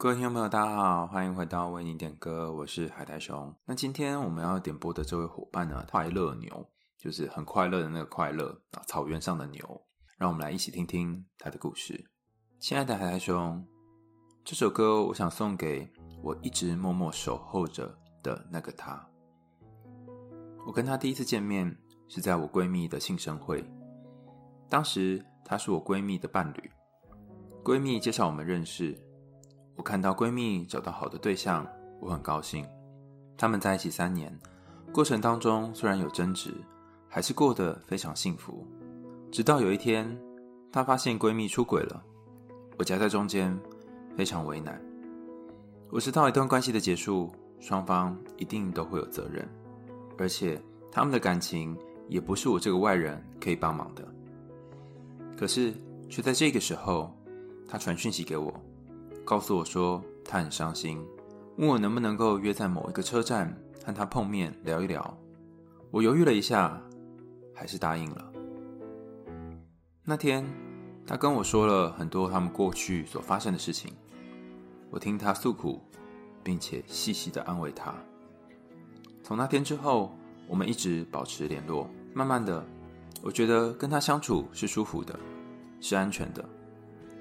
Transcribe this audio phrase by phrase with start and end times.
[0.00, 3.52] 各位听众朋友，大家好，欢迎回到为你点歌，我是海苔熊。
[3.64, 9.82] 那今天我们要点播的这位伙伴呢，快乐牛，就是很快乐的那个快乐啊，草原上的牛。
[10.16, 12.08] 让我们来一起听听他的故事。
[12.60, 13.66] 亲爱的海苔熊，
[14.44, 15.90] 这首歌我想送给
[16.22, 17.92] 我一直默默守候着
[18.22, 19.04] 的那个他。
[20.64, 21.76] 我跟他第一次见面
[22.06, 23.68] 是在我闺蜜的庆生会，
[24.68, 26.70] 当时他是我闺蜜的伴侣，
[27.64, 28.96] 闺蜜介绍我们认识。
[29.78, 31.64] 我看到闺蜜找到好的对象，
[32.00, 32.66] 我很高兴。
[33.36, 34.36] 他们在一起三年，
[34.92, 36.52] 过程当中虽然有争执，
[37.08, 38.66] 还是过得非常幸福。
[39.30, 40.18] 直到有一天，
[40.72, 42.02] 她发现闺蜜出轨了，
[42.76, 43.56] 我夹在中间，
[44.16, 44.82] 非常为难。
[45.90, 49.48] 我知道一段关系的结束，双方一定都会有责任，
[50.18, 50.60] 而且
[50.90, 54.02] 他们的感情也不是我这个外人可以帮忙的。
[55.36, 55.72] 可是，
[56.10, 57.16] 却在这个时候，
[57.68, 58.52] 她传讯息给我。
[59.28, 61.06] 告诉我说他很伤心，
[61.58, 63.54] 问我能不能够约在某一个车站
[63.84, 65.18] 和他碰面聊一聊。
[65.90, 66.80] 我犹豫了一下，
[67.54, 68.32] 还是答应了。
[70.02, 70.42] 那天，
[71.06, 73.92] 他跟我说了很多他们过去所发生的事情，
[74.88, 75.82] 我听他诉苦，
[76.42, 77.94] 并且细细的安慰他。
[79.22, 80.10] 从那天之后，
[80.46, 81.86] 我们一直保持联络。
[82.14, 82.64] 慢慢的，
[83.20, 85.20] 我觉得跟他相处是舒服的，
[85.82, 86.42] 是安全的，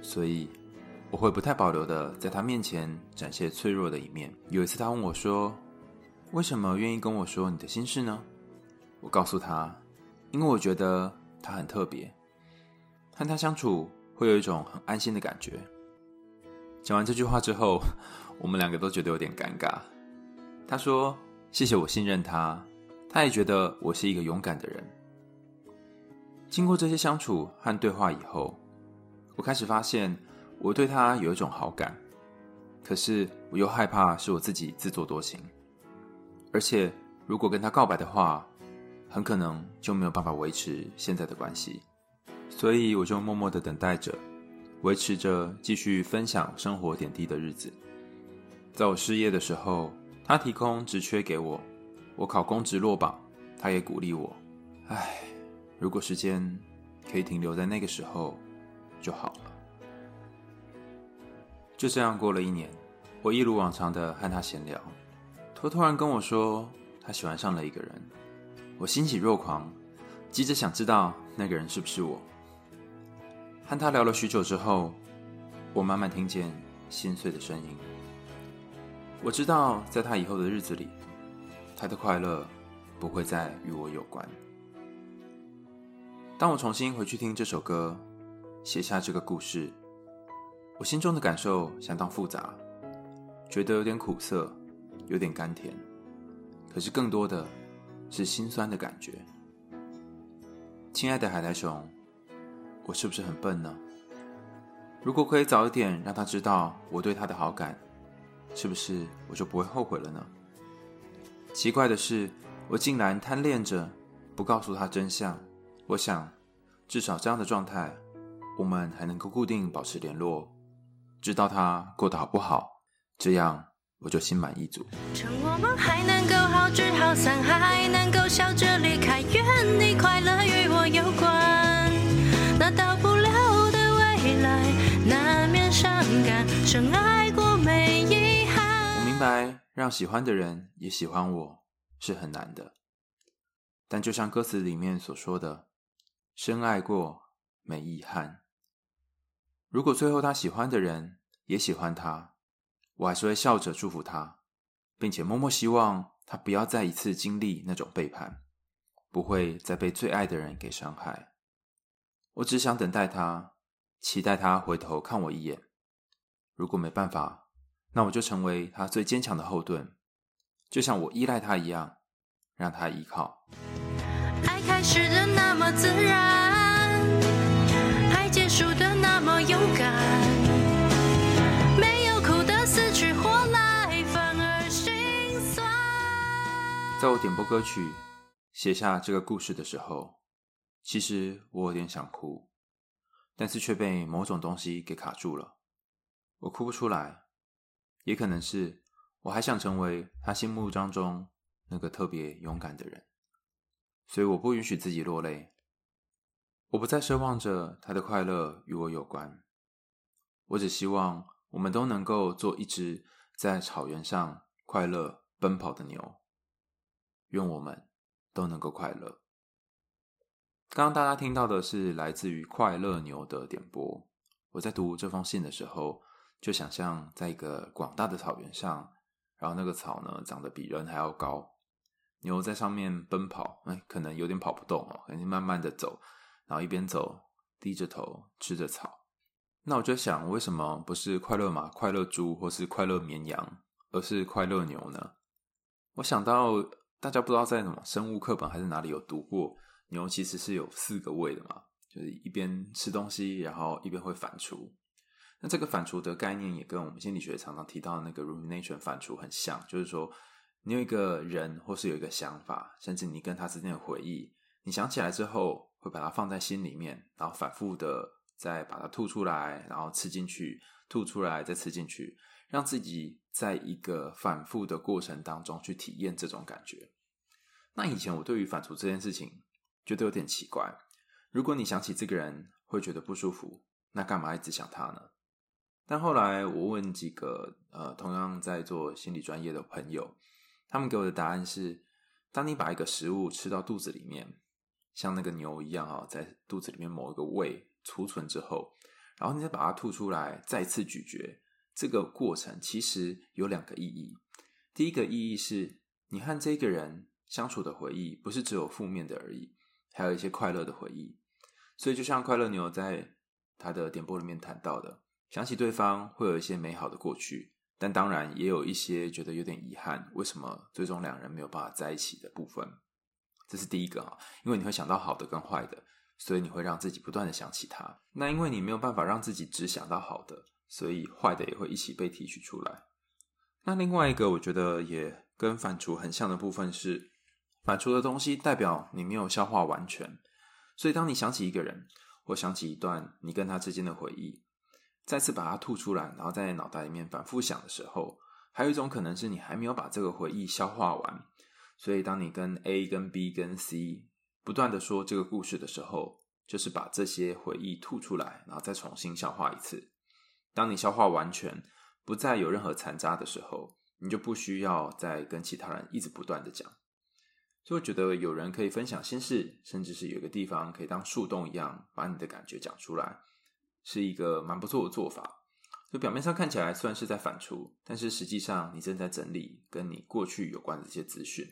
[0.02, 0.48] 所以。
[1.10, 4.34] 我会不太保留的在他面前展现脆弱的一面。
[4.50, 5.56] 有一次，他问我说
[6.34, 8.22] ：“为什么愿意跟我说你的心事呢？”
[9.00, 9.74] 我告诉他
[10.32, 12.14] ：“因为我觉得他很特别，
[13.16, 15.58] 和他相处会有一种很安心的感觉。”
[16.84, 17.82] 讲完这句话之后，
[18.38, 19.80] 我们两个都觉得有点尴尬。
[20.68, 21.18] 他说
[21.54, 22.62] ：“谢谢我信任他，
[23.10, 24.84] 他也觉得我是一个勇敢的人。”
[26.50, 28.60] 经过这些相处和对话以后，
[29.38, 30.18] 我开始发现。
[30.60, 31.96] 我对他有一种好感，
[32.84, 35.40] 可是我又害怕是我自己自作多情，
[36.52, 36.92] 而且
[37.26, 38.46] 如果跟他告白的话，
[39.10, 41.82] 很可能就没有办法维持现在的关系，
[42.50, 44.14] 所以我就默默的等待着，
[44.82, 47.72] 维持着继续分享生活点滴的日子。
[48.74, 49.92] 在我失业的时候，
[50.26, 51.62] 他提供职缺给我，
[52.16, 53.20] 我考公职落榜，
[53.60, 54.36] 他也鼓励我。
[54.88, 55.20] 唉，
[55.80, 56.60] 如果时间
[57.12, 58.38] 可以停留在那个时候
[59.02, 59.52] 就好了。
[61.78, 62.68] 就这样过了一年，
[63.22, 64.82] 我一如往常的和他闲聊，
[65.54, 66.68] 他突然跟我说
[67.00, 67.92] 他喜欢上了一个人，
[68.80, 69.72] 我欣喜若狂，
[70.32, 72.20] 急着想知道那个人是不是我。
[73.64, 74.92] 和他聊了许久之后，
[75.72, 76.52] 我慢慢听见
[76.90, 77.78] 心碎的声音。
[79.22, 80.88] 我知道在他以后的日子里，
[81.76, 82.44] 他的快乐
[83.00, 84.28] 不会再与我有关。
[86.40, 87.96] 当我重新回去听这首歌，
[88.64, 89.72] 写下这个故事。
[90.80, 92.54] 我心中的感受相当复杂，
[93.50, 94.52] 觉得有点苦涩，
[95.08, 95.74] 有点甘甜，
[96.72, 97.44] 可是更多的
[98.12, 99.14] 是心酸的感觉。
[100.94, 101.84] 亲爱的海苔熊，
[102.86, 103.76] 我是不是很笨呢？
[105.02, 107.76] 如果可以早一点让他知道我对他的好感，
[108.54, 110.24] 是不是我就不会后悔了呢？
[111.54, 112.30] 奇怪的是，
[112.68, 113.90] 我竟然贪恋着
[114.36, 115.36] 不告诉他真相。
[115.88, 116.32] 我想，
[116.88, 117.92] 至少这样的状态，
[118.60, 120.48] 我们还能够固定保持联络。
[121.28, 122.86] 知道他过得好不好，
[123.18, 123.62] 这样
[124.00, 124.88] 我就心满意足。
[125.14, 129.44] 趁我们还能够好聚好散，还能够笑着离开，愿
[129.78, 131.92] 你快乐与我有关。
[132.58, 133.30] 那到不了
[133.70, 134.72] 的未来，
[135.06, 135.92] 难免伤
[136.26, 138.96] 感，深爱过没遗憾。
[139.02, 141.66] 我明白，让喜欢的人也喜欢我
[142.00, 142.76] 是很难的，
[143.90, 145.68] 但就像歌词里面所说的，
[146.34, 147.24] 深爱过
[147.64, 148.44] 没遗憾。
[149.68, 151.17] 如果最后他喜欢的人
[151.48, 152.34] 也喜欢他，
[152.96, 154.40] 我还是会笑着祝福他，
[154.98, 158.44] 并且默默希望他不要再一次经历那种背叛，
[159.12, 161.30] 不会再被最爱的人给伤害。
[162.34, 163.54] 我只想等待他，
[164.02, 165.62] 期待他回头看我一眼。
[166.56, 167.48] 如果没办法，
[167.94, 169.96] 那我就成为他最坚强的后盾，
[170.70, 171.98] 就像我依赖他一样，
[172.58, 173.46] 让他依靠。
[174.46, 176.92] 爱开始的那么自然，
[178.14, 179.38] 爱结束的那么。
[179.40, 180.17] 勇敢，
[187.00, 187.94] 在我点播歌曲、
[188.52, 190.20] 写下这个故事的时候，
[190.82, 192.50] 其实我有点想哭，
[193.36, 195.60] 但是却被某种东西给卡住了。
[196.40, 197.26] 我哭不出来，
[198.06, 198.84] 也可能是
[199.22, 201.28] 我还想成为他心目当中
[201.70, 203.06] 那个特别勇敢的人，
[204.08, 205.54] 所以我不允许自己落泪。
[206.70, 209.44] 我不再奢望着他的快乐与我有关，
[210.48, 213.06] 我只希望我们都能够做一只
[213.38, 216.16] 在草原上快乐奔跑的牛。
[217.30, 217.88] 愿我们
[218.34, 219.20] 都能够快乐。
[220.70, 224.08] 刚刚大家听到的是来自于快乐牛的点播。
[224.52, 226.02] 我在读这封信的时候，
[226.42, 228.92] 就想象在一个广大的草原上，
[229.38, 231.56] 然后那个草呢长得比人还要高，
[232.22, 236.00] 牛在上面奔跑，哎，可能有点跑不动哦，可能慢慢的走，
[236.46, 237.22] 然后一边走
[237.60, 239.06] 低着头吃着草。
[239.64, 243.58] 那我就想，为什么不是快乐马、快乐猪或是快乐绵羊，
[243.92, 245.14] 而是快乐牛呢？
[245.96, 246.54] 我想到
[247.00, 249.56] 大家不知道在什么生物课本还是哪里有读过。
[249.90, 254.70] 牛其实是有四个胃的嘛，就是一边吃东西，然后一边会反刍。
[255.40, 260.12] 那这个反刍的概念也跟我们心理学常常提到的那个 rumination 反刍很像，就是说
[260.64, 264.34] 你有一个人或是有一个想法，甚至你跟他之间的回忆，
[264.64, 268.06] 你想起来之后会把它放在心里面，然后反复的
[268.36, 270.60] 再把它吐出来，然后吃进去，
[270.90, 272.18] 吐出来再吃进去，
[272.48, 276.92] 让自己在一个反复的过程当中去体验这种感觉。
[277.74, 279.44] 那以前我对于反刍这件事情，
[279.86, 280.78] 觉得有点奇怪。
[281.32, 285.12] 如果你想起这个人会觉得不舒服，那干嘛一直想他呢？
[285.86, 290.18] 但后来我问几个呃同样在做心理专业的朋友，
[290.68, 291.86] 他们给我的答案是：
[292.32, 294.38] 当你把一个食物吃到肚子里面，
[294.94, 298.76] 像那个牛一样啊，在肚子里面某一个胃储存之后，
[299.18, 301.40] 然后你再把它吐出来，再次咀嚼，
[301.78, 304.18] 这个过程其实有两个意义。
[304.74, 309.56] 第一个意义是你和这个人相处的回忆，不是只有负面的而已。
[309.94, 311.20] 还有一些快乐的回忆，
[311.76, 313.16] 所以就像快乐牛在
[313.60, 322.68] 他的点播里面谈到的，想起对方会有一些美好的过去，但当然也有一些觉得有点遗憾，为什么最终两人没有办法在一起的部分。
[323.48, 325.84] 这是第一个啊，因为你会想到好的跟坏的，
[326.18, 328.02] 所以你会让自己不断的想起他。
[328.14, 332.84] 那因为你没有办法让自己只想到好的，所以坏的也会一起被提取出来。
[333.64, 337.12] 那另外一个我觉得也跟反刍很像的部分是。
[337.64, 340.20] 反刍的东西代表你没有消化完全，
[340.78, 341.86] 所以当你想起一个人，
[342.24, 344.42] 或想起一段你跟他之间的回忆，
[345.04, 348.18] 再次把它吐出来，然后在脑袋里面反复想的时候，
[348.54, 351.26] 还有一种可能是你还没有把这个回忆消化完，
[351.76, 354.06] 所以当你跟 A、跟 B、跟 C
[354.46, 359.92] 不断的说这个故事的时候，就是把这些回忆吐出来，然后再重新消化一次。
[360.58, 361.64] 当你消化完全，
[362.04, 366.68] 不再有任何残渣的时候，你就不需要再跟其他人一直不断的讲。
[367.64, 373.20] 就觉得有人可以分享心事，甚至是有一个地方可以当树洞一样，把你的感觉讲出来，
[373.84, 375.44] 是一个蛮不错的做法。
[375.94, 381.48] 就表面上看起来虽然是在反刍，但是实际上你正在整理跟你过去有关的一些资讯。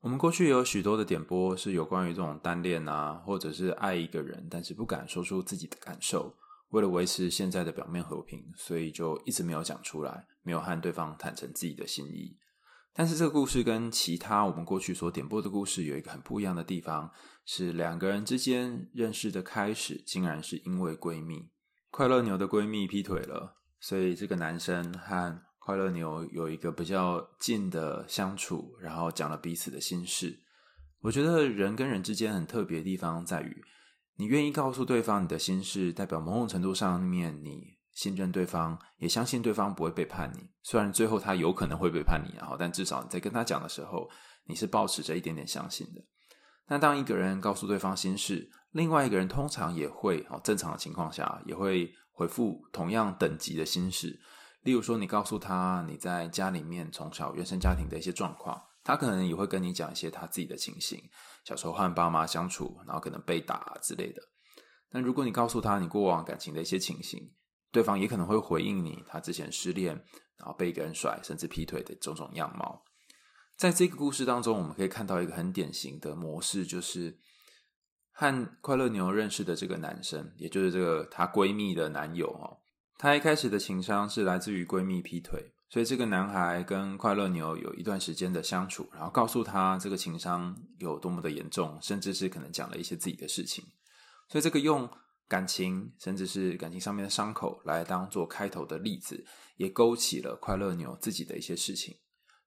[0.00, 6.34] 我们过去有许多的点播是有关于这种单恋啊，或者是爱一个人，但是不敢说出自己的感受，
[6.70, 12.36] 为了维持现在的表面和平，所以就一直没有讲出来，没有和对方坦诚自己的心意。
[12.92, 17.10] 但是这个故事跟其他我们过去所点播的故事有一个很不一样的地方，
[17.44, 21.50] 是两个人之间认识的开始，竟然是因为闺蜜。
[21.90, 30.40] 快乐牛的闺蜜劈腿了，所以这个男生和快乐牛有一个比较近的相处，然后讲了彼此的心事。
[31.00, 33.62] 我觉得人跟人之间很特别的地方在于，
[34.16, 37.76] 你愿意告诉对方你的心事，代表某种程度上面你。
[37.92, 40.50] 信任对方，也相信对方不会背叛你。
[40.62, 44.06] 虽然最后他有可能会背叛你，然后，但至少你在跟他讲的时候，
[44.44, 46.02] 你是保持着一点点相信的。
[46.68, 54.20] 那当一个人告诉对方心事，另外一个人通常也会，哦，正常的情况下也会回复同样等级的心事。
[54.60, 61.02] 例如说，你告诉他你在家里面从小原生家庭的一些状况，他可能也会跟你讲一些他自己的情形，
[61.44, 64.22] 小时候和爸妈相处，然后可能被打之类的。
[64.88, 67.34] 但如果你告诉他你过往感情的一些情形，
[67.72, 69.92] 对方也可能会回应你，他之前失恋，
[70.38, 72.84] 然后被一个人甩，甚至劈腿的种种样貌。
[73.56, 77.18] 在这个故事当中，我们可以看到一个很典型的模式，就是
[78.12, 82.58] 和快乐牛认识的这个男生，也就是这个她闺蜜的男友哦。
[82.98, 93.64] 他一开始的情伤是来自于闺蜜劈腿，所以这个男孩跟快乐牛有一段时间的相处，然后告诉他这个情伤有多么的严重，甚至是可能讲了一些自己的事情。
[94.28, 94.88] 所以这个用。
[95.28, 101.96] 感情，甚至是感情上面的伤口，来当做开头的例子，也勾起了快乐牛自己的一些事情。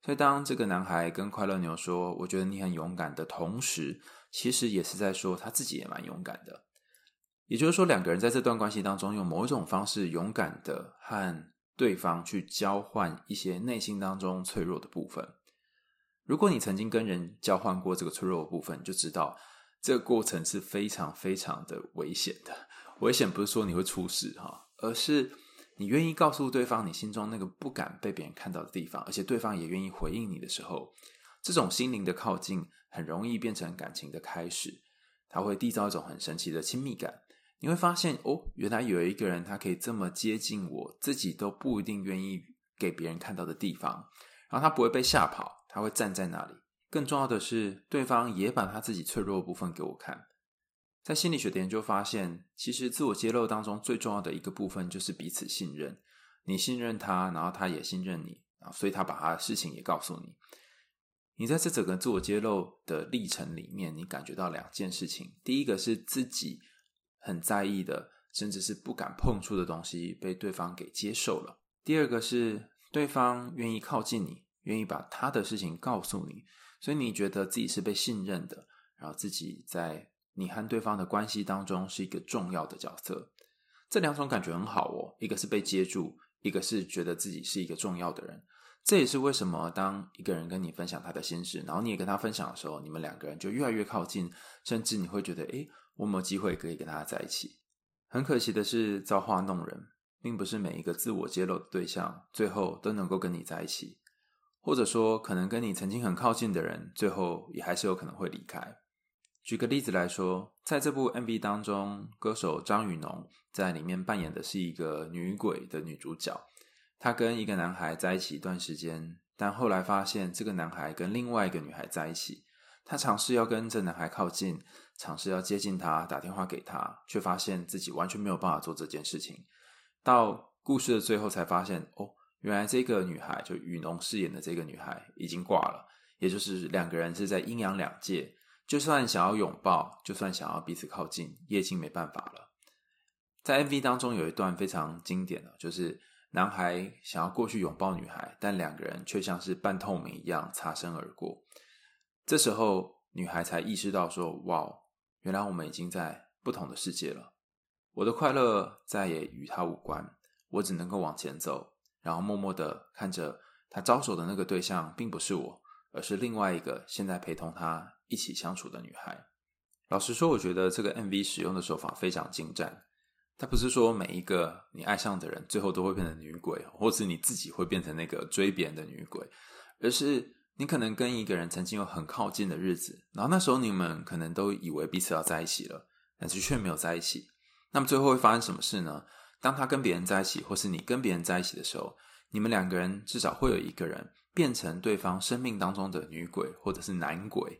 [0.01, 3.99] 所以，当这个男孩跟快乐牛说：“我觉得你很勇敢”的同时，
[4.31, 6.63] 其实也是在说他自己也蛮勇敢的。
[7.47, 15.25] 也就是说，两个人在这段关系当中，用某一种方式勇敢的和对方去交换一些内心当中脆弱的部分。
[16.25, 19.38] 如果你曾经跟人交换过这个脆弱的部分，就知道
[19.81, 22.53] 这个过程是非常非常的危险的。
[23.00, 25.31] 危险不是说你会出事哈，而是
[25.77, 30.93] 你愿意告诉对方你心中那个不敢被别人看到的地方，而且对方也愿意回应你的时候，
[31.41, 34.81] 这种心灵的靠近很容易变成感情的开始。
[35.29, 37.21] 它会缔造一种很神奇的亲密感。
[37.59, 42.41] 你会发现，哦，原来有一个人他可以这么接近我自己都不一定愿意
[42.77, 44.09] 给别人看到的地方，
[44.49, 46.53] 然后他不会被吓跑，他会站在那里。
[46.89, 50.25] 更重要的是，对方也把他自己脆弱的部分给我看。
[51.03, 55.99] 在心理学的研究发现，其实自我揭露当中最重要的一个部分就是彼此信任。
[56.45, 60.33] 你信任他，然后他也信任你啊，所以他把他的事情也告诉你。
[61.35, 66.59] 你在这整个自我揭露的历程里面，你感觉到两件事情：第一个是自己
[67.19, 76.45] 很在意的，甚至是不敢碰触的东西被对方给接受了；第二个是对方愿意靠近你，愿意把他的事情告诉你，
[76.79, 80.11] 所以你觉得自己是被信任的，然后自己在。
[80.35, 83.29] 你和对方的关系当中是一个重要的角色，
[83.89, 85.13] 这两种感觉很好哦。
[85.19, 88.41] 一个是被接住，一个是觉得自己是一个重要的人。
[88.85, 94.31] 这也是为什么当一个人跟你分享他的心事，然后你也跟他分享的时候，你们两个人就越来越靠近，
[94.63, 95.67] 甚至你会觉得，诶，
[96.00, 97.60] 我有没有机会可以跟他在一起？
[98.08, 99.88] 很可惜的是，造化弄人，
[100.22, 103.98] 并不是每一个自我揭露的对象最后都能够跟你在一起，
[104.62, 108.77] 或者说，可能跟你曾经很靠近的人，最后也还是有可能会离开。
[109.44, 116.48] 举个例子来说，在这部 MV 当中，歌手张雨农在里面扮演的是一个女鬼的女主角。
[116.98, 122.46] 她跟一个男孩在一起一段时间，但后来发现这个男孩跟另外一个女孩在一起。
[122.89, 124.60] 她尝试要跟这男孩靠近，
[124.98, 129.46] 尝试要接近他，打电话给他，却发现自己完全没有办法做这件事情。
[130.01, 138.34] 到故事的最后才发现，哦，原来这个女孩就雨农饰演的这个女孩已经挂了，也就是两个人是在阴阳两界。
[138.65, 142.50] 就算想要拥抱，就算想要彼此靠近，也已经没办法了。
[143.43, 151.43] 在 MV 当中有一段非常经典的，就是男孩想要过去拥抱女孩，但两个人却像是半透明一样擦身而过。
[152.29, 154.71] 这时候，女孩才意识到说：“哇，
[155.21, 157.33] 原来我们已经在不同的世界了。
[157.93, 160.15] 我的快乐再也与他无关，
[160.50, 165.59] 我只能够往前走，然后默默的看着他招手的那个对象，并不是我，
[165.91, 169.25] 而是另外一个现在陪同他。”一起相处的女孩，
[169.88, 172.86] 老实说，我觉得这个 MV 使用的手法非常精湛。
[173.39, 179.27] 它不是说每一个你爱上的人最后都会变成女鬼，或是你自己会变成那个追别人的女鬼，
[179.79, 185.87] 而是你可能跟一个人曾经有很靠近的日子，然后那时候你们可能都以为彼此要在一起了，
[186.19, 187.29] 但是却没有在一起。
[187.71, 189.05] 那么最后会发生什么事呢？
[189.39, 191.95] 当他跟别人在一起，或是你跟别人在一起的时候，
[192.31, 197.57] 你们两个人至少会有一个人变成对方生命当中的女鬼，或者是男鬼。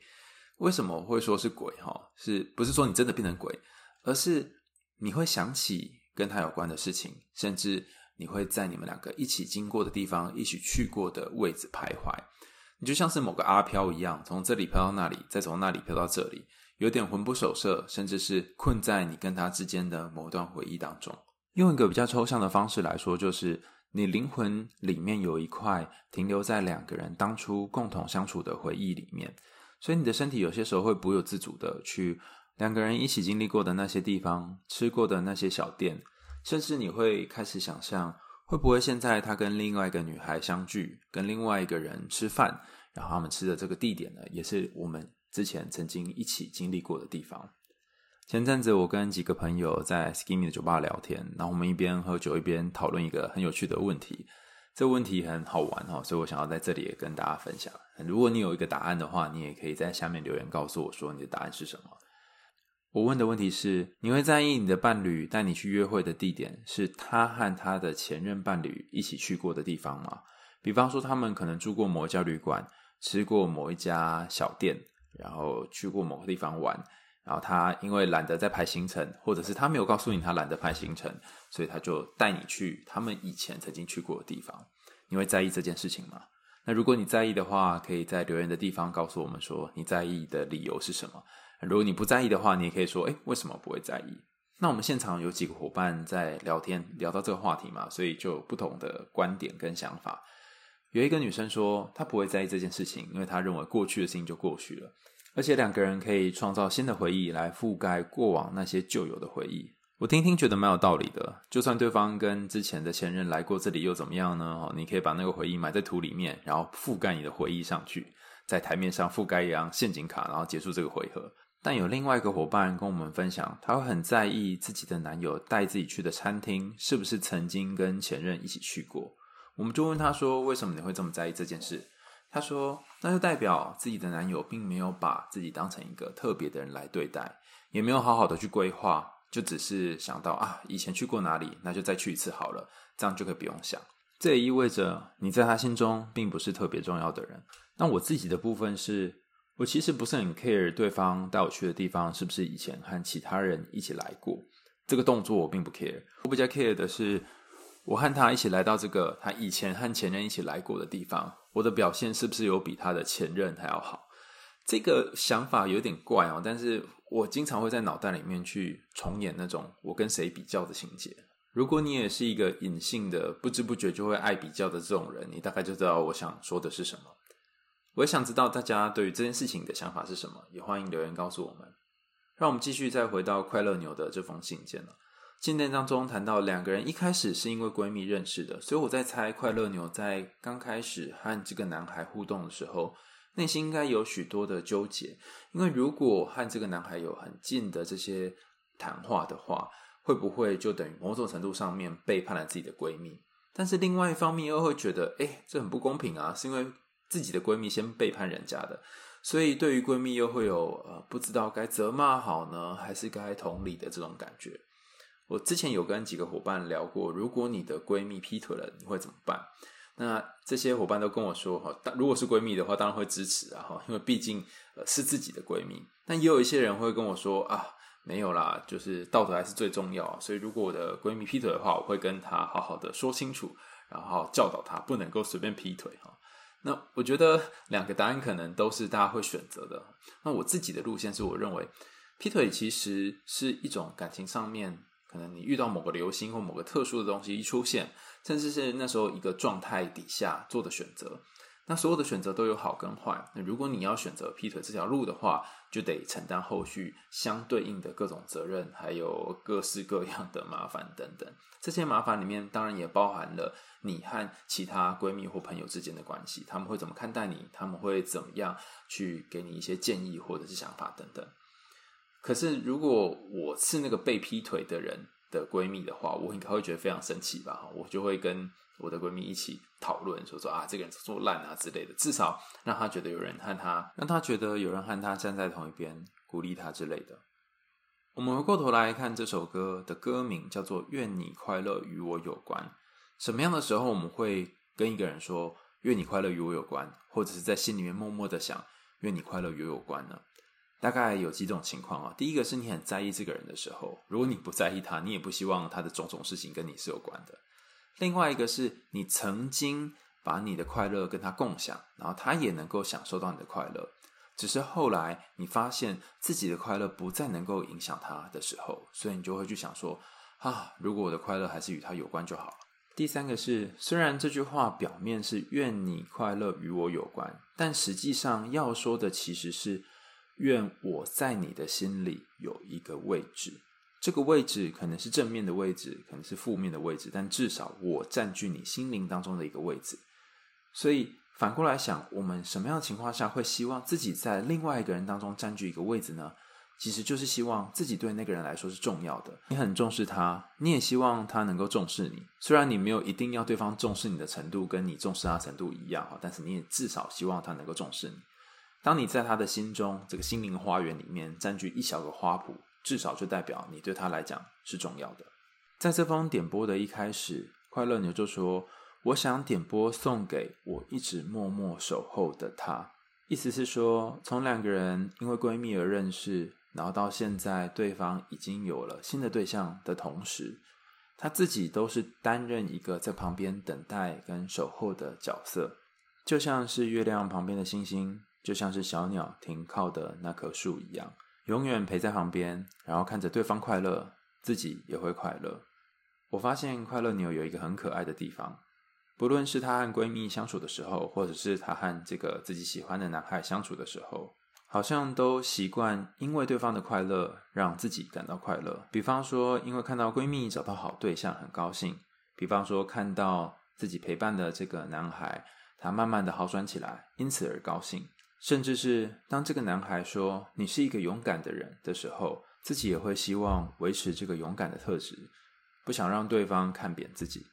[0.58, 1.74] 为什么会说是鬼？
[1.78, 3.58] 哈，是不是说你真的变成鬼？
[4.04, 4.60] 而是
[4.98, 7.88] 你会想起跟他有关的事情，甚至
[8.18, 12.14] 你会在你们两个一起经过的地方、一起去过的位置徘徊。
[12.80, 16.46] 你就像是某个阿飘一样，从这里飘到那里，再从那里飘到这里，
[16.78, 21.14] 有点魂不守舍，甚至是困在你跟他之间的某段回忆当中。
[21.54, 29.36] 用一个比较抽象的方式来说，就是你灵魂里面有一块停留在两个人当初共同相处的回忆里面。
[29.82, 32.22] 所以你的身体有些时候会不由自主的去
[32.58, 36.02] 两个人一起经历过的那些地方，吃过的那些小店，
[36.44, 38.16] 甚至你会开始想象，
[38.50, 42.60] 会不会现在他跟另外一个女孩相聚，跟另外一个人吃饭，
[42.96, 47.48] 然后他们吃的这个地点呢，也是我们之前曾经一起经历过的地方。
[48.28, 54.26] 前阵子我跟几个朋友在 Skimmy 的酒吧聊天，然后我们一边喝酒一边讨论一个很有趣的问题。
[54.74, 57.72] 这问题很好玩哈，所以我想要在这里也跟大家分享。
[58.00, 61.99] 如果你有一个答案的话，你也可以在下面留言告诉我说你的答案是什么。
[62.92, 70.22] 我问的问题是：你会在意你的伴侣带你去约会的地点是他和他的前任伴侣一起去过的地方吗？
[70.64, 72.68] 比方说，他们可能住过某一家旅馆，
[73.00, 74.76] 吃过某一家小店，
[75.14, 76.84] 然后去过某个地方玩。
[77.24, 81.14] 然后他因为懒得再排行程，或者是他没有告诉你他懒得排行程，
[81.52, 84.66] 所以他就带你去他们以前曾经去过的地方。
[85.10, 86.24] 你会在意这件事情吗？
[86.66, 91.24] 那如果你在意的话，可以在留言的地方告诉我们说你在意的理由是什么。
[91.62, 94.18] 如果你不在意的话，你也可以说，诶，为什么不会在意？
[94.62, 100.22] 那我们现场有几个伙伴在聊天，聊到这个话题嘛，所以就有不同的观点跟想法。
[100.92, 104.92] 有一个女生说，她不会在意这件事情，因为她认为过去的事情就过去了。
[105.36, 109.70] 而且两个人可以创造新的回忆来覆盖过往那些旧有的回忆。
[110.00, 111.42] 我听听觉得蛮有道理的。
[111.50, 114.46] 就算对方跟之前的前任来过这里又怎么样呢？
[114.46, 118.14] 哦你可以把那个回忆埋在土里面，然后覆盖你的回忆上去，
[118.48, 121.32] 在台面上覆盖一张陷阱卡，然后结束这个回合。
[121.62, 129.14] 但有另外一个伙伴跟我们分享，他会很在意自己的男友带自己去的餐厅是不是曾经跟前任一起去过。
[129.58, 131.86] 我们就问他说：“为什么你会这么在意这件事？”
[132.32, 137.36] 他说：“那就代表自己的男友并没有把自己当成一个特别的人来对待，
[137.72, 143.82] 也没有好好的去规划，就只是想到啊，以前去过哪里，那就再去一次好了，这样就可以不用想。
[144.18, 147.44] 这也意味着你在他心中并不是特别重要的人。
[147.76, 149.14] 那我自己的部分是。”
[149.60, 154.42] 我其实不是很 care 对方带我去的地方是不是以前和其他人一起来过，
[154.88, 156.02] 这个动作我并不 care。
[156.24, 157.22] 我比较 care 的是，
[157.84, 164.08] 我和他一起来到这个他以前和前任一起来过的地方，我的表现是不是有比他的前任还要好？
[164.66, 171.14] 这个想法有点怪哦，但是我经常会在脑袋里面去重演那种我跟谁比较的情节。
[171.52, 177.02] 如果你也是一个隐性的、不知不觉就会爱比较的这种人，你大概就知道我想说的是什么。
[177.96, 181.68] 我也想知道大家对于这件事情的想法是什么，也欢迎留言告诉我们。
[182.38, 184.96] 让我们继续再回到快乐牛的这封信件了。
[185.42, 192.96] 信件当中谈到两个人一开始是因为闺蜜认识的，所以我在猜快乐牛在刚开始和这个男孩互动的时候，
[193.36, 195.18] 内心应该有许多的纠结。
[195.52, 198.34] 因为如果和这个男孩有很近的这些
[198.78, 199.68] 谈话的话，
[200.04, 203.22] 会不会就等于某种程度上面背叛了自己的闺蜜？
[203.52, 206.66] 但是另外一方面又会觉得，哎，这很不公平啊，是因为。
[207.10, 208.80] 自己的闺蜜先背叛人家的，
[209.24, 214.60] 所以对于闺蜜又会有呃不知道该责骂好呢，还是该同理的这种感觉。
[215.28, 219.40] 我之前有跟几个伙伴聊过，如果你的闺蜜劈腿了，你会怎么办？
[219.98, 224.44] 那这些伙伴都跟我说哈，如果是闺蜜的话，当然会支持啊哈，因为毕竟
[224.76, 225.84] 呃是自己的闺蜜。
[226.06, 227.68] 但也有一些人会跟我说啊，
[228.04, 230.18] 没有啦，就是道德还是最重要。
[230.20, 233.54] 所以如果我的闺蜜劈腿的话，我会跟她好好的说清楚，
[233.92, 236.12] 然后教导她不能够随便劈腿哈。
[236.62, 239.82] 那我觉得两个答案可能都是大家会选择的。
[240.24, 241.68] 那我自己的路线是我认为，
[242.18, 247.92] 劈腿其实是一种感情上面，可能你遇到某个流星或某个特殊的东西一出现，
[248.26, 251.22] 甚至是那时候一个状态底下做的选择。
[251.70, 253.24] 那所有的选择都有好跟坏。
[253.36, 261.32] 那如果你要选择劈腿这条路的话，就得承担后续相对应的各种责任，还有各式各样的麻烦等等。
[261.62, 263.54] 这些麻烦里面，当然也包含了
[263.84, 267.48] 你和其他闺蜜或朋友之间的关系，他们会怎么看待你？
[267.54, 271.24] 他们会怎么样去给你一些建议或者是想法等等。
[272.24, 277.70] 可是，如果我是那个被劈腿的人的闺蜜的话，我应该会觉得非常生气吧？
[277.76, 278.50] 我就会跟。
[278.80, 287.20] 我的闺蜜一起讨论，说说啊，这个人做烂啊之类的，至少让她觉得有人和她，让她觉得有人和她站在同一边，鼓励她之类的。
[288.14, 292.64] 我们回过头来看这首歌的歌名，叫做《愿你快乐与我有关》。
[293.24, 298.64] 什么样的时候我们会跟一个人说“愿你快乐与我有关”，或者是在心里面默默的想
[299.02, 300.20] “愿你快乐与我有关”呢？
[300.82, 302.14] 大概有几种情况啊。
[302.18, 307.38] 第一个是你很在意这个人的时候，如果你不在意他，你也不希望他的种种事情跟你是有关的。
[308.00, 313.90] 另外一个是你曾经把你的快乐跟他共享，然后他也能够享受到你的快乐，
[314.36, 320.00] 只是后来你发现自己的快乐不再能够影响他的时候，所以你就会去想说
[320.40, 322.54] 啊，如果我的快乐还是与他有关就好了。
[322.96, 329.84] 第三个是，虽然这句话表面是愿你快乐与我有关，但实际上要说的其实是
[330.38, 333.62] 愿我在你的心里有一个位置。
[334.02, 340.00] 这个位置可能是正面的位置，可能是负面的位置，但至少我占据你心灵当中的一个位置。
[340.74, 346.32] 所以反过来想，我们什么样的情况下会希望自己在另外一个人当中占据一个位置呢？
[346.80, 349.38] 其实就是希望自己对那个人来说是重要的。
[349.50, 352.24] 你很重视他，你也希望他能够重视你。
[352.40, 358.16] 虽然你没有一定要对方重视你的程度跟你重视他程度一样哈，但是你也至少希望他能够重视你。
[358.82, 362.56] 当你在他的心中这个心灵花园里面占据一小个花圃。
[362.84, 365.26] 至少就代表你对他来讲是重要的。
[365.78, 368.68] 在这封点播的一开始，快乐牛就说
[369.06, 372.92] ：“我想点播送给我一直默默守候的他。”
[373.30, 380.60] 意思是说，从两个人因为闺蜜而认识，然后到现在对方已经有了新的对象的同时，
[381.16, 385.78] 他自己都是担任一个在旁边等待跟守候的角色，
[386.26, 391.14] 就像是月亮旁边的星星，就像是小鸟停靠的那棵树一样。
[391.46, 395.62] 永远陪在旁边，然后看着对方快乐，自己也会快乐。
[396.32, 398.60] 我发现快乐牛有一个很可爱的地方，
[399.18, 404.36] 不论是她和闺蜜相处的时候，或者是她和这个自己喜欢的男孩相处的时候，
[404.68, 408.88] 好像都习惯因为对方的快乐让自己感到快乐。
[408.92, 411.96] 比方说，因为看到闺蜜找到好对象很高兴；
[412.36, 415.44] 比方说，看到自己陪伴的这个男孩
[415.80, 418.08] 他慢慢的好转起来，因此而高兴。
[418.40, 425.30] 甚至是当这个男孩说“你是一个勇敢的人”的时候，自己也会希望维持这个勇敢的特质，
[425.86, 427.46] 不想让对方看扁自己。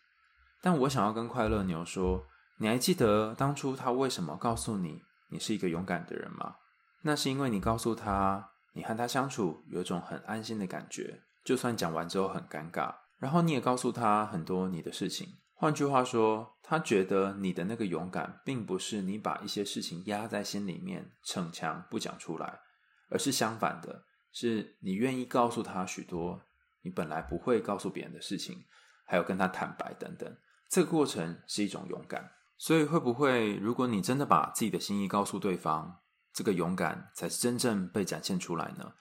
[0.63, 2.25] 但我想要跟快乐牛说，
[2.59, 6.57] 你还记得当初他为什么告诉你你是一个勇敢的人吗？
[7.03, 12.95] 那是因为你告诉他，你和他相处有种很安心的感觉，就算讲完之后很尴尬。
[13.19, 15.29] 然后你也告诉他很多你的事情。
[15.59, 22.61] 换句话说，他觉得你的那个勇敢，并不是你把一些事情压在心里面，逞强不讲出来，
[23.09, 26.43] 而是相反的，是你愿意告诉他许多
[26.83, 28.67] 你本来不会告诉别人的事情，
[29.07, 30.37] 还有跟他坦白等等。
[30.69, 32.33] 这个过程是一种勇敢。
[32.59, 36.01] 所以会不会，如果你真的把自己的心意告诉对方，
[36.33, 38.93] 这个勇敢才是真正被展现出来呢？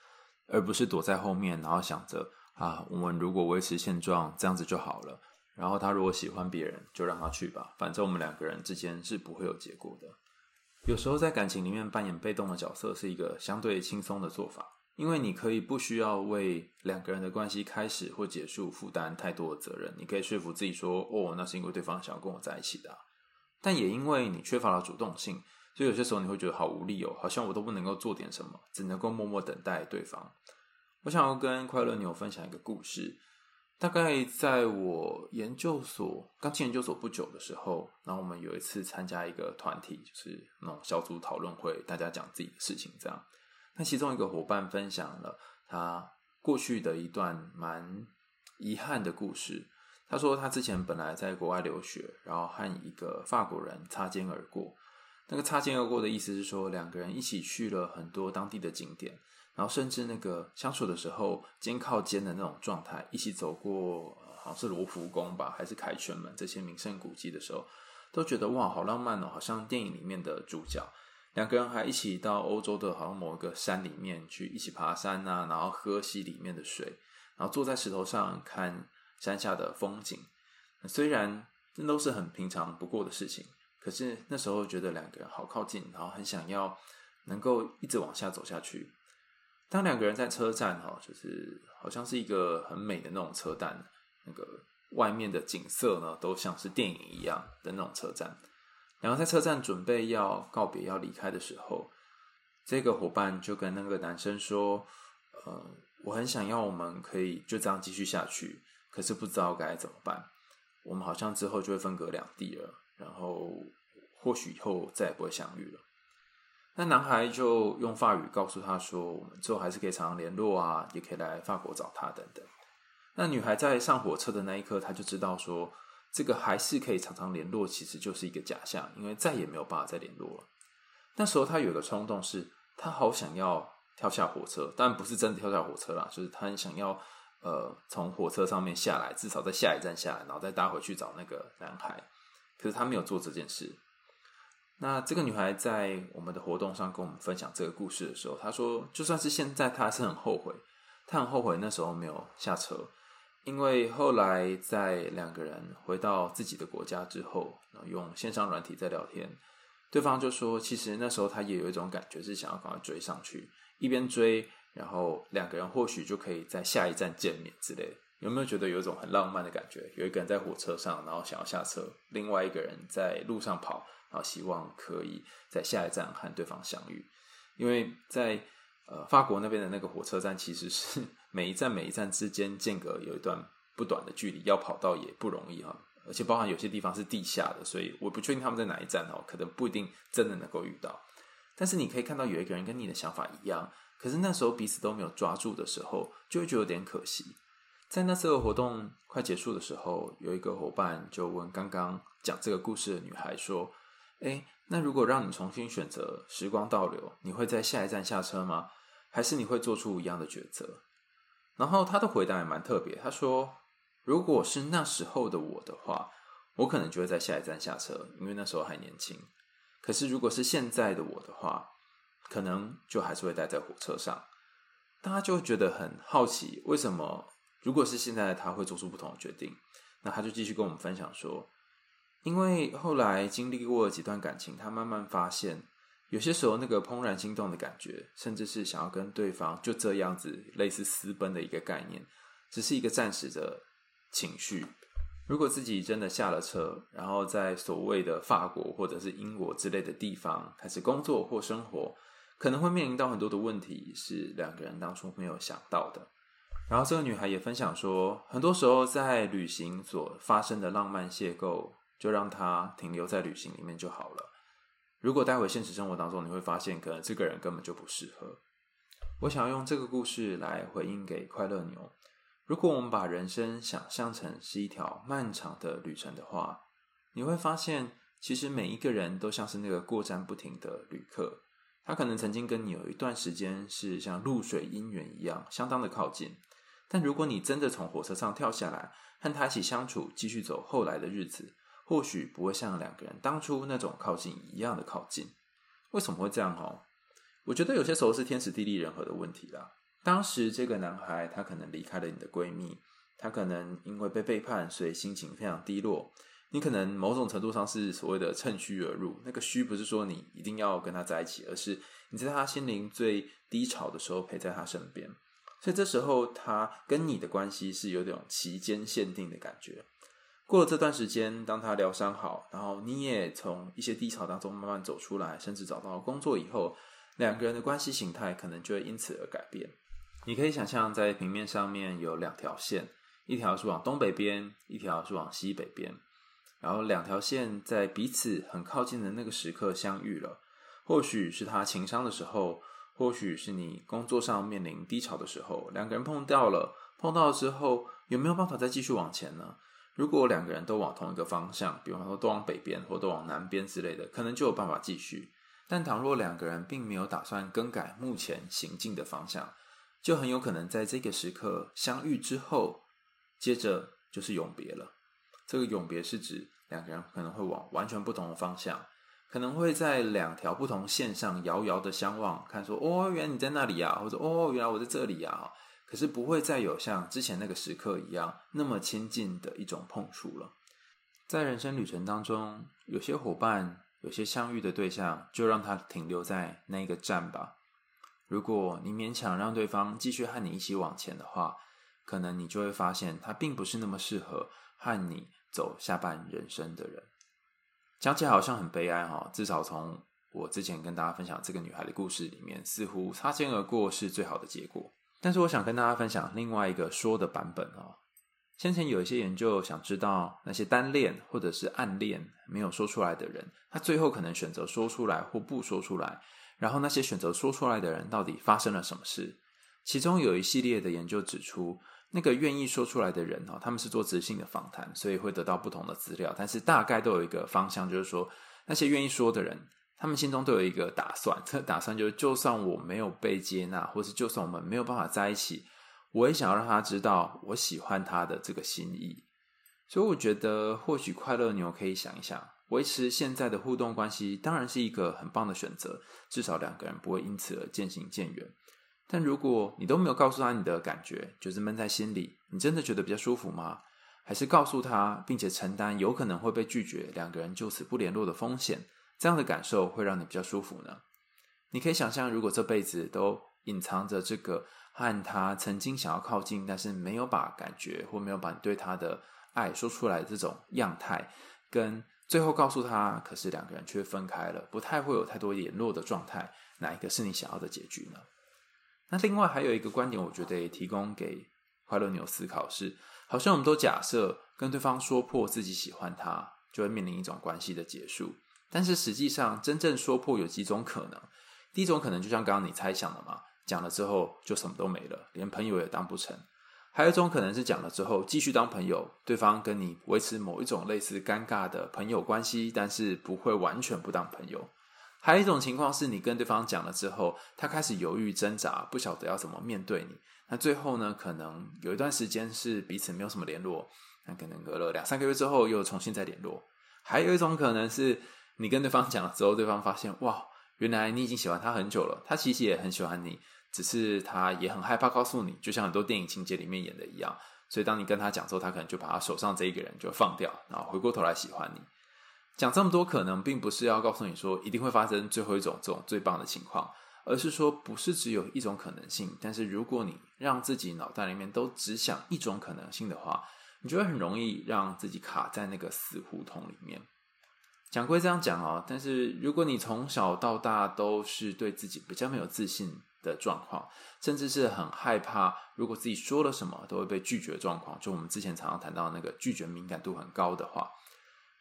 [0.47, 5.21] 而不是躲在后面，然后想着啊，我们如果维持现状，这样子就好了。
[5.55, 10.07] 然后他如果喜欢别人，就让他去吧，反正我们两个人之间是不会有结果的。
[10.85, 22.95] 有时候在感情里面扮演被动的角色是一个相对轻松的做法，因为你可以不需要为两个人的关系开始或结束负担太多的责任，你可以说服自己说，哦，那是因为对方想要跟我在一起的。
[23.61, 25.41] 但也因为你缺乏了主动性，
[25.73, 30.33] 所以有些时候你会觉得好无力哦，好像我都不能够做点什么，只能够默默等待对方。
[31.01, 33.17] 我想要跟快乐牛分享一个故事。
[33.77, 43.21] 大概在我研究所刚进研究所不久的时候，然后我们有一次参加一个团体，就是那种小组讨论会，大家讲自己的事情这样。
[43.75, 46.09] 那其中一个伙伴分享了他
[46.41, 48.07] 过去的一段蛮
[48.59, 49.67] 遗憾的故事。
[50.07, 54.73] 他说他之前本来在国外留学，然后和一个法国人擦肩而过。
[55.27, 59.19] 那个擦肩而过的意思是说，两个人一起去了很多当地的景点。
[59.55, 67.65] 然后甚至那个相处的时候，肩靠肩的那种状态，一起走过，好像是罗浮宫吧，还是凯旋门这些名胜古迹的时候，
[68.11, 70.85] 都觉得哇，好浪漫哦，好像电影里面的主角。
[71.33, 76.85] 两个人还一起到欧洲的，好像某一个山里面去一起爬山啊，然后喝溪里面的水，
[77.37, 78.87] 然后坐在石头上看
[79.19, 80.19] 山下的风景。
[80.87, 83.45] 虽然那都是很平常不过的事情，
[83.79, 86.77] 可是那时候觉得两个人好靠近，然后很想要
[87.25, 88.89] 能够一直往下走下去。
[89.69, 93.83] 当两个人在车站哈，就是好像是一个很美的那种车站，
[94.25, 94.47] 那个
[94.91, 98.37] 外面的景色呢，都像是电影一样的那种车站。
[99.01, 101.91] 然后在车站准备要告别、要离开的时候，
[102.63, 104.85] 这个伙伴就跟那个男生说
[105.45, 105.65] ：“呃，
[106.05, 110.23] 我很想要我们可以就这样继续下去，可是不知道该怎么办。
[110.83, 113.51] 我们好像之后就会分隔两地了，然后
[114.21, 115.79] 或许以后再也不会相遇了。”
[116.77, 122.45] 那男孩就用法语告诉他说：“我们之后还是可以常常联络啊，也可以来法国找他等等。”
[123.15, 125.71] 那女孩在上火车的那一刻，她就知道说，
[126.11, 130.43] 这个还是可以常常联络，其实就是一个假象，因为再也没有办法再联络了。
[131.15, 136.89] 那时候她有个冲动是，她好想要跳下火车，但不是真的跳下火车啦，就是她很想要
[137.39, 142.03] 呃从火车上面下来，至少在下一站下来，然后再搭回去找那个男孩。
[142.57, 143.73] 可是她没有做这件事。
[144.77, 150.53] 那这个女孩在我们的活动上跟我们分享这个故事的时候，她说，就算是现在，她还是很后悔，
[151.07, 152.89] 她很后悔那时候没有下车，
[153.45, 159.29] 因为后来在两个人回到自己的国家之后，用线上软体在聊天，
[159.89, 167.95] 对方就说，其实那时候他也有一种感觉，是想要赶快追上去，一边追，然后两个人或许就可以在下一站见面之类。
[168.19, 169.89] 有没有觉得有一种很浪漫的感觉？
[169.95, 173.85] 有一个人在火车上，然后想要下车，另外一个人在路上跑。
[174.15, 177.05] 然后希望可以在下一站和对方相遇，
[177.57, 178.41] 因为在
[178.87, 185.77] 呃法国那边的那个火车站，其实是每一站每一站之间间隔有一段不短的距离，要跑到也不容易哈。
[186.07, 190.97] 而且包含有些地方是地下的，所以我不确定他们在哪一站哦，可能不一定真的能够遇到。
[191.57, 197.25] 但是你可以看到有一个人跟你的想法一样，可是那时候彼此都没有抓住的时候，就会觉得有点可惜。
[197.89, 203.69] 在那次的活动快结束的时候，有一个伙伴就问刚刚讲这个故事的女孩说。
[204.21, 208.69] 诶，那如果让你重新选择时光倒流，你会在下一站下车吗？
[209.09, 210.81] 还是你会做出一样的抉择？
[211.55, 213.57] 然后他的回答也蛮特别，他说
[214.03, 216.11] ：“如果是那时候的我的话，
[216.55, 219.17] 我可能就会在下一站下车，因为那时候还年轻。
[219.81, 221.69] 可是如果是现在的我的话，
[222.29, 224.23] 可能就还是会待在火车上。”
[225.01, 227.27] 大家就会觉得很好奇，为什么
[227.61, 229.55] 如果是现在的他会做出不同的决定？
[230.01, 231.47] 那他就继续跟我们分享说。
[232.25, 235.61] 因为后来经历过了几段感情，他慢慢发现，
[236.09, 242.03] 有些时候那个怦然心动的感觉，甚至是想要跟对方就这样子类似私奔的一个概念，
[242.49, 243.61] 只是一个暂时的
[244.11, 244.65] 情绪。
[245.27, 251.93] 如果自己真的下了车，然后在所谓的法国或者是英国之类的地方开始工作或生活，
[252.39, 256.07] 可能会面临到很多的问题，是两个人当初没有想到的。
[256.67, 264.31] 然后这个女孩也分享说，很多时候在旅行所发生的浪漫邂逅，就让它停留在旅行里面就好了。
[264.99, 268.41] 如果带回现实生活当中，你会发现，可能这个人根本就不适合。
[269.21, 271.91] 我想要用这个故事来回应给快乐牛。
[272.45, 276.59] 如果我们把人生想象成是一条漫长的旅程的话，
[277.13, 281.43] 你会发现，其实每一个人都像是那个过站不停的旅客。
[281.83, 286.35] 他可能曾经跟你有一段时间是像露水姻缘一样，相当的靠近。
[286.87, 291.55] 但如果你真的从火车上跳下来，和他一起相处，继续走后来的日子，
[291.85, 295.27] 或许不会像两个人当初那种靠近一样的靠近。
[295.91, 296.53] 为什么会这样？
[296.57, 296.81] 哦，
[297.45, 299.71] 我觉得有些时候是天时地利人和的问题啦。
[300.03, 302.77] 当时这个男孩，他可能离开了你的闺蜜，
[303.17, 306.11] 他可能因为被背叛，所以心情非常低落。
[306.51, 315.09] 你可能某种程度上是所谓的趁虚而入，那个虚不是说你一定要跟他在一起，而是你在他心灵最低潮的时候陪在他身边。
[315.61, 319.83] 所以这时候他跟你的关系是有点期间限定的感觉。
[320.47, 326.75] 过了这段时间，当他疗伤好，然后你也从一些低潮当中慢慢走出来，甚至找到工作以后，
[327.17, 329.67] 两个人的关系形态可能就会因此而改变。
[330.25, 332.89] 你可以想象，在平面上面有两条线，
[333.25, 335.93] 一条是往东北边，一条是往西北边。
[336.59, 340.39] 然后两条线在彼此很靠近的那个时刻相遇了。
[340.83, 342.61] 或许是他情伤的时候，
[342.95, 346.75] 或许是你工作上面临低潮的时候，两个人碰到了。
[346.97, 349.57] 碰到了之后，有没有办法再继续往前呢？
[349.95, 355.31] 如果两个人都往同一个方向，比方说都往北边或都往南边之类的，可能就有办法继续。
[355.67, 359.53] 但倘若两个人并没有打算更改目前行进的方向，
[360.03, 362.83] 就很有可能在这个时刻相遇之后，
[363.39, 364.93] 接着就是永别了。
[365.47, 368.85] 这个永别是指两个人可能会往完全不同的方向，
[369.29, 375.49] 可能会在两条不同线上遥遥的相望，看说哦，原来你在那里呀，或者哦，原来我在这里呀。
[375.85, 380.53] 可是不会再有像之前那个时刻一样那么亲近的一种碰触了。
[381.27, 387.55] 在人生旅程当中，有些伙伴，有些相遇的对象，就让他停留在那个站吧。
[388.27, 391.55] 如果你勉强让对方继续和你一起往前的话，
[392.03, 397.03] 可能你就会发现他并不是那么适合和你走下半人生的人。
[397.99, 404.94] 讲起来好像很悲哀哈，至少从我之前跟大家分享这个女孩的故事里面，似乎擦肩而过是最好的结果。
[405.25, 407.95] 但是我想跟大家分享另外一个说的版本哦。
[408.59, 416.21] 先前有一些研究想知道那些单恋或者是暗恋没有说出来的人，他最后可能选择说出来或不说出来。
[416.59, 419.35] 然后那些选择说出来的人到底发生了什么事？
[419.83, 421.79] 其中有一系列的研究指出，
[422.11, 428.29] 那个愿意说出来的人哦，他们是做直性的访谈，所以会得到不同的资料，但是大概都有一个方向，就是说
[428.67, 429.59] 那些愿意说的人，
[429.97, 435.65] 他们心中都有一个打算，这打算就是，就算我没有被接纳，或是就算我们没有办法在一起，
[436.11, 439.23] 我也想要让他知道我喜欢他的这个心意。
[439.87, 442.49] 所以我觉得，或许快乐牛可以想一想。
[442.69, 448.53] 维持现在的互动关系当然是一个很棒的选择，至少两个人不会因此而渐行渐远。
[449.07, 453.81] 但如果你都没有告诉他你的感觉，就是闷在心里，你真的觉得比较舒服吗？
[454.23, 460.97] 还是告诉他，并且承担有可能会被拒绝，两个人就此不联络的风险，这样的感受会让你比较舒服呢？
[461.71, 469.21] 你可以想象，如果这辈子都隐藏着这个和他曾经想要靠近，但是没有把感觉或没有把你对他的
[469.53, 471.31] 爱说出来的这种样态，
[471.69, 476.53] 跟最后告诉他，可是两个人却分开了，不太会有太多联络的状态。
[476.79, 478.19] 哪一个是你想要的结局呢？
[479.09, 481.45] 那另外还有一个观点，我觉得也提供给
[481.85, 482.97] 快乐牛思考是：
[483.27, 488.35] 好像我们都假设跟对方说破自己喜欢他，就会面临一种关系的结束。
[488.75, 491.11] 但是实际上，真正说破有几种可能。
[491.73, 496.37] 第一种可能就像刚刚你猜想的嘛，讲了之后就什么都没了，连朋友也当不成。
[496.91, 504.67] 还有一种可能是讲了之后继续当朋友，对方跟你维持某一种类似尴尬的朋友关系，但是不会完全不当朋友。
[505.21, 510.17] 还有一种情况是你跟对方讲了之后，他开始犹豫挣扎，不晓得要怎么面对你。
[510.49, 513.89] 那最后呢，可能有一段时间是彼此没有什么联络，
[514.25, 516.61] 那可能隔了两三个月之后又重新再联络。
[517.07, 518.21] 还有一种可能是
[518.57, 520.43] 你跟对方讲了之后，对方发现哇，
[520.77, 523.39] 原来你已经喜欢他很久了，他其实也很喜欢你。
[523.71, 527.37] 只是他也很害怕告诉你，就像很多电影情节里面演的一样。
[527.67, 531.81] 所以当你跟他讲之后，他可能就把他手上这一个人就放掉，然后回过头来喜欢你。
[532.55, 536.89] 讲这么多可能，并不是要告诉你说一定会发生最后一种这种最棒的情况，
[537.25, 539.37] 而是说不是只有一种可能性。
[539.41, 543.43] 但是如果你让自己脑袋里面都只想一种可能性的话，
[543.81, 547.01] 你就会很容易让自己卡在那个死胡同里面。
[547.95, 553.87] 讲归这样讲哦，但是如果你从小到大都是对自己比较没有自信的状况，
[554.21, 560.91] 甚至是很害怕，如果自己说了什么都会被拒绝的状况，就我们之前常常谈到那个拒绝敏感度很高的话，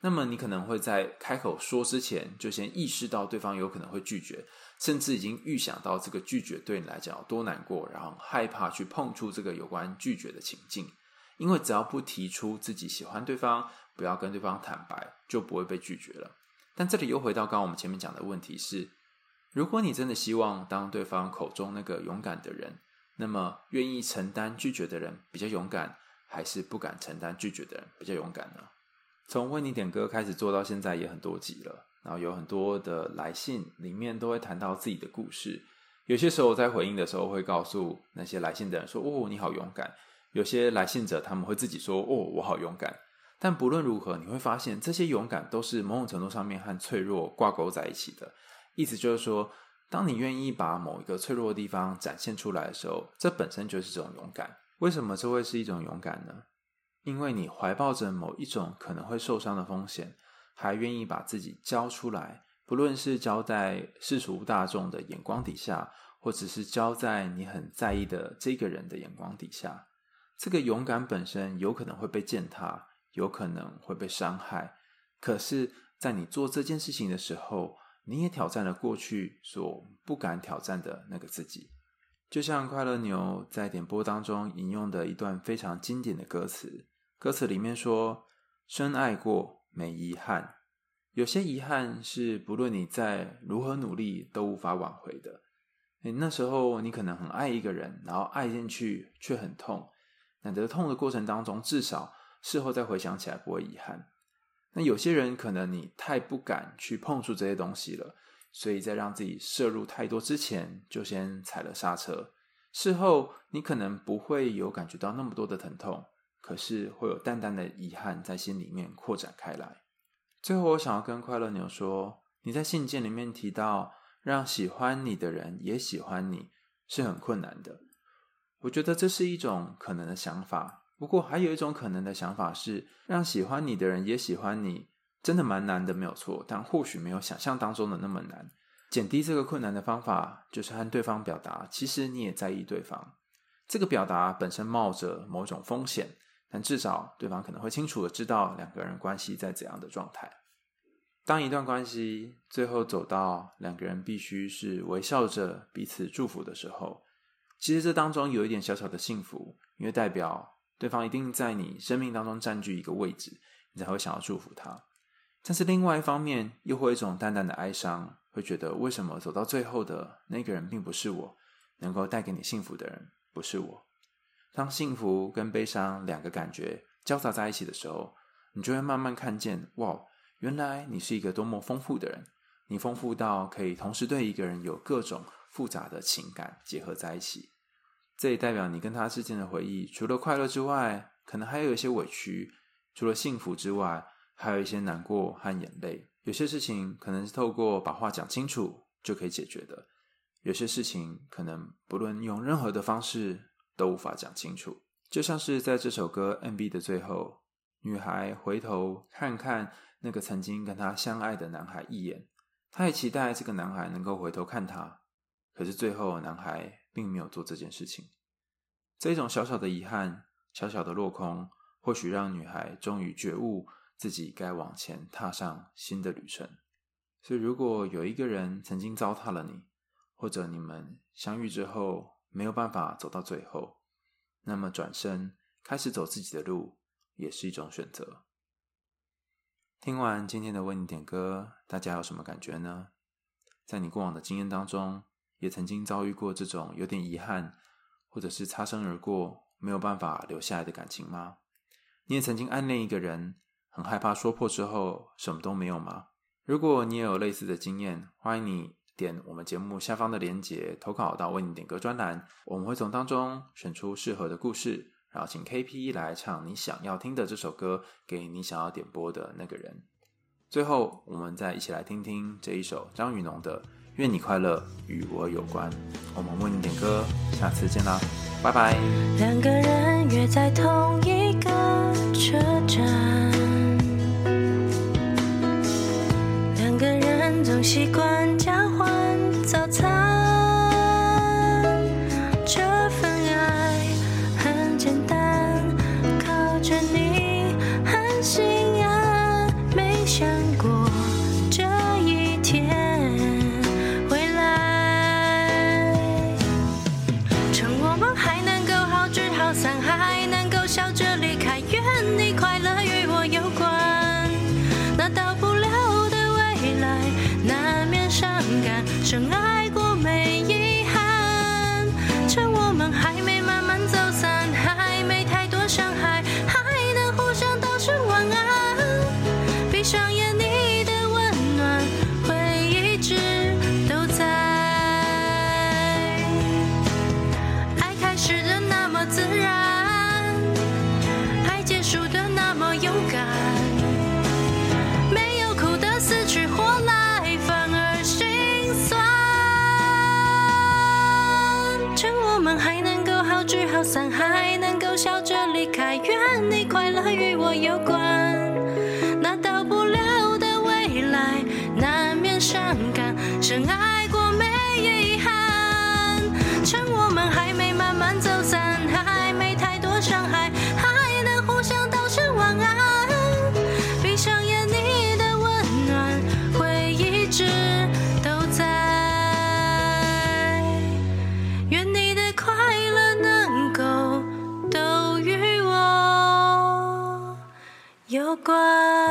[0.00, 4.44] 那么你可能会在开口说之前就先意识到对方有可能会拒绝，
[4.80, 10.90] 甚至已经预想到这个拒绝对你来讲有多难过，然后害怕去碰触这个有关拒绝的情境，
[11.38, 13.70] 因为只要不提出自己喜欢对方。
[13.96, 16.30] 不要跟对方坦白，就不会被拒绝了。
[16.74, 18.90] 但这里又回到刚刚我们前面讲的问题是：
[19.52, 22.80] 如果你真的希望当对方口中那个勇敢的人，
[23.16, 28.62] 那么愿意承担拒绝的人比较勇敢，还是不敢承担拒绝的人比较勇敢呢？
[29.28, 35.62] 从为你点歌开始做到现在也很多集了，然后有很多的来信里面都会谈到自己的故事。
[36.06, 39.94] 有些时候在回应的时候会告诉那些来信的人说：“哦，你好勇敢。”
[40.32, 42.94] 有些来信者他们会自己说：“哦，我好勇敢。”
[43.38, 48.32] 但不论如何，你会发现这些勇敢都是某种程度上面和脆弱挂钩在一起的。
[48.74, 49.50] 意思就是说，
[49.90, 54.56] 当你愿意把某一个脆弱的地方展现出来的时候，这本身就是一种勇敢。
[54.78, 56.44] 为什么这会是一种勇敢呢？
[57.02, 60.16] 因为你怀抱着某一种可能会受伤的风险，
[60.54, 69.86] 还愿意把自己交出来，不论是交在世俗大众的眼光底下，或者是交在你很在意的这个人的眼光底下，
[70.38, 72.88] 这个勇敢本身有可能会被践踏。
[73.14, 74.76] 有可能会被伤害，
[75.20, 81.70] 可是，在你做这件事情的时候，你也挑战了过去所不敢挑战的那个自己。
[82.28, 88.24] 就像快乐牛在点播当中引用的一段非常经典的歌词，歌词里面说
[88.66, 90.56] ：“深爱过，没遗憾。
[91.12, 95.42] 有些遗憾是不论你再如何努力都无法挽回的。
[96.00, 99.88] 你那时候，你可能很爱一个人，然后爱进去却很痛。
[100.42, 102.12] 那在痛的过程当中，至少。”
[102.44, 104.10] 事后再回想起来不会遗憾。
[104.74, 108.14] 那有些人可能你太不敢去碰触这些东西了，
[108.52, 112.34] 所以在让自己摄入太多之前就先踩了刹车。
[112.70, 116.04] 事后你可能不会有感觉到那么多的疼痛，
[116.42, 119.82] 可是会有淡淡的遗憾在心里面扩展开来。
[120.42, 126.50] 最后我想要跟快乐牛说，你在信件里面提到让喜欢你的人也喜欢你
[126.86, 127.80] 是很困难的，
[128.58, 130.82] 我觉得这是一种可能的想法。
[131.04, 134.88] 不过，还有一种可能的想法是，让喜欢你的人也喜欢你，
[135.22, 136.42] 真的蛮难的，没有错。
[136.48, 138.50] 但或许没有想象当中的那么难。
[138.90, 143.16] 减低这个困难的方法，就是和对方表达，其实你也在意对方。
[143.68, 146.16] 这个表达本身冒着某种风险，
[146.48, 150.32] 但至少对方可能会清楚的知道两个人关系在怎样的状态。
[151.26, 157.02] 当一段关系最后走到两个人必须是微笑着彼此祝福的时候，
[157.58, 160.52] 其实这当中有一点小小的幸福，因为代表。
[160.84, 163.40] 对方一定在你生命当中占据一个位置，
[163.72, 164.84] 你才会想要祝福他。
[165.42, 171.36] 但是另外一方面，又会有一种淡淡的哀伤，会觉得为什么走到最后的那个人并不是我，
[171.78, 173.86] 能够带给你幸福的人不是我。
[174.52, 178.14] 当幸福跟悲伤两个感觉交杂在一起的时候，
[178.52, 179.98] 你就会慢慢看见，哇，
[180.40, 182.26] 原来你是一个多么丰富的人。
[182.66, 187.53] 你丰富到可以同时对一个人有各种复杂的情感结合在一起。
[188.16, 192.48] 这也代表你跟他之间的回忆，除了快乐之外，可能还有一些委屈；
[192.94, 196.08] 除了幸福之外，还有一些难过和眼泪。
[196.22, 199.88] 有些事情可能是透过把话讲清楚就可以解决的，
[200.42, 204.82] 有些事情可能不论用任何的方式都无法讲清楚。
[205.10, 207.42] 就像是在这首歌 MB 的最后，
[207.80, 212.28] 女孩回头看看那个曾经跟她相爱的男孩一眼，
[212.70, 215.00] 她也期待这个男孩能够回头看她，
[215.52, 216.83] 可是最后男孩。
[216.94, 218.08] 并没有做这件事情，
[218.98, 226.48] 这种小小的遗憾、小小的落空，或许让女孩终于觉悟自己该往前踏上新的旅程。
[227.20, 229.64] 所以，如果有一个人曾经糟蹋了你，
[230.14, 233.80] 或者你们相遇之后没有办法走到最后，
[234.42, 236.78] 那么转身开始走自己的路，
[237.16, 238.22] 也是一种选择。
[239.80, 242.88] 听完今天的为你点歌，大家有什么感觉呢？
[243.66, 245.04] 在你过往的经验当中，
[245.44, 247.54] 也曾经遭遇过这种有点遗憾，
[248.08, 251.36] 或者是擦身而过，没有办法留下来的感情吗？
[252.06, 253.34] 你也曾经暗恋一个人，
[253.68, 256.06] 很害怕说破之后什么都没有吗？
[256.46, 269.82] 如果你也有类似的经验，欢迎你点我们节目下方的链接投稿到为你点歌专栏，我们会从当中选出适合的故事，然后请 KP 来唱你想要听的这首歌给你想要点播的那个人。
[270.48, 273.62] 最后，我们再一起来听听这一首张宇农的。
[273.96, 275.70] 愿你快乐，与我有关。
[276.16, 277.04] 我们为你点歌，
[277.38, 278.00] 下次见啦，
[278.42, 278.76] 拜拜。
[279.18, 281.48] 两个人约在同一个
[282.12, 282.36] 车
[282.66, 282.84] 站，
[286.56, 288.36] 两个人总习惯
[388.44, 389.03] 光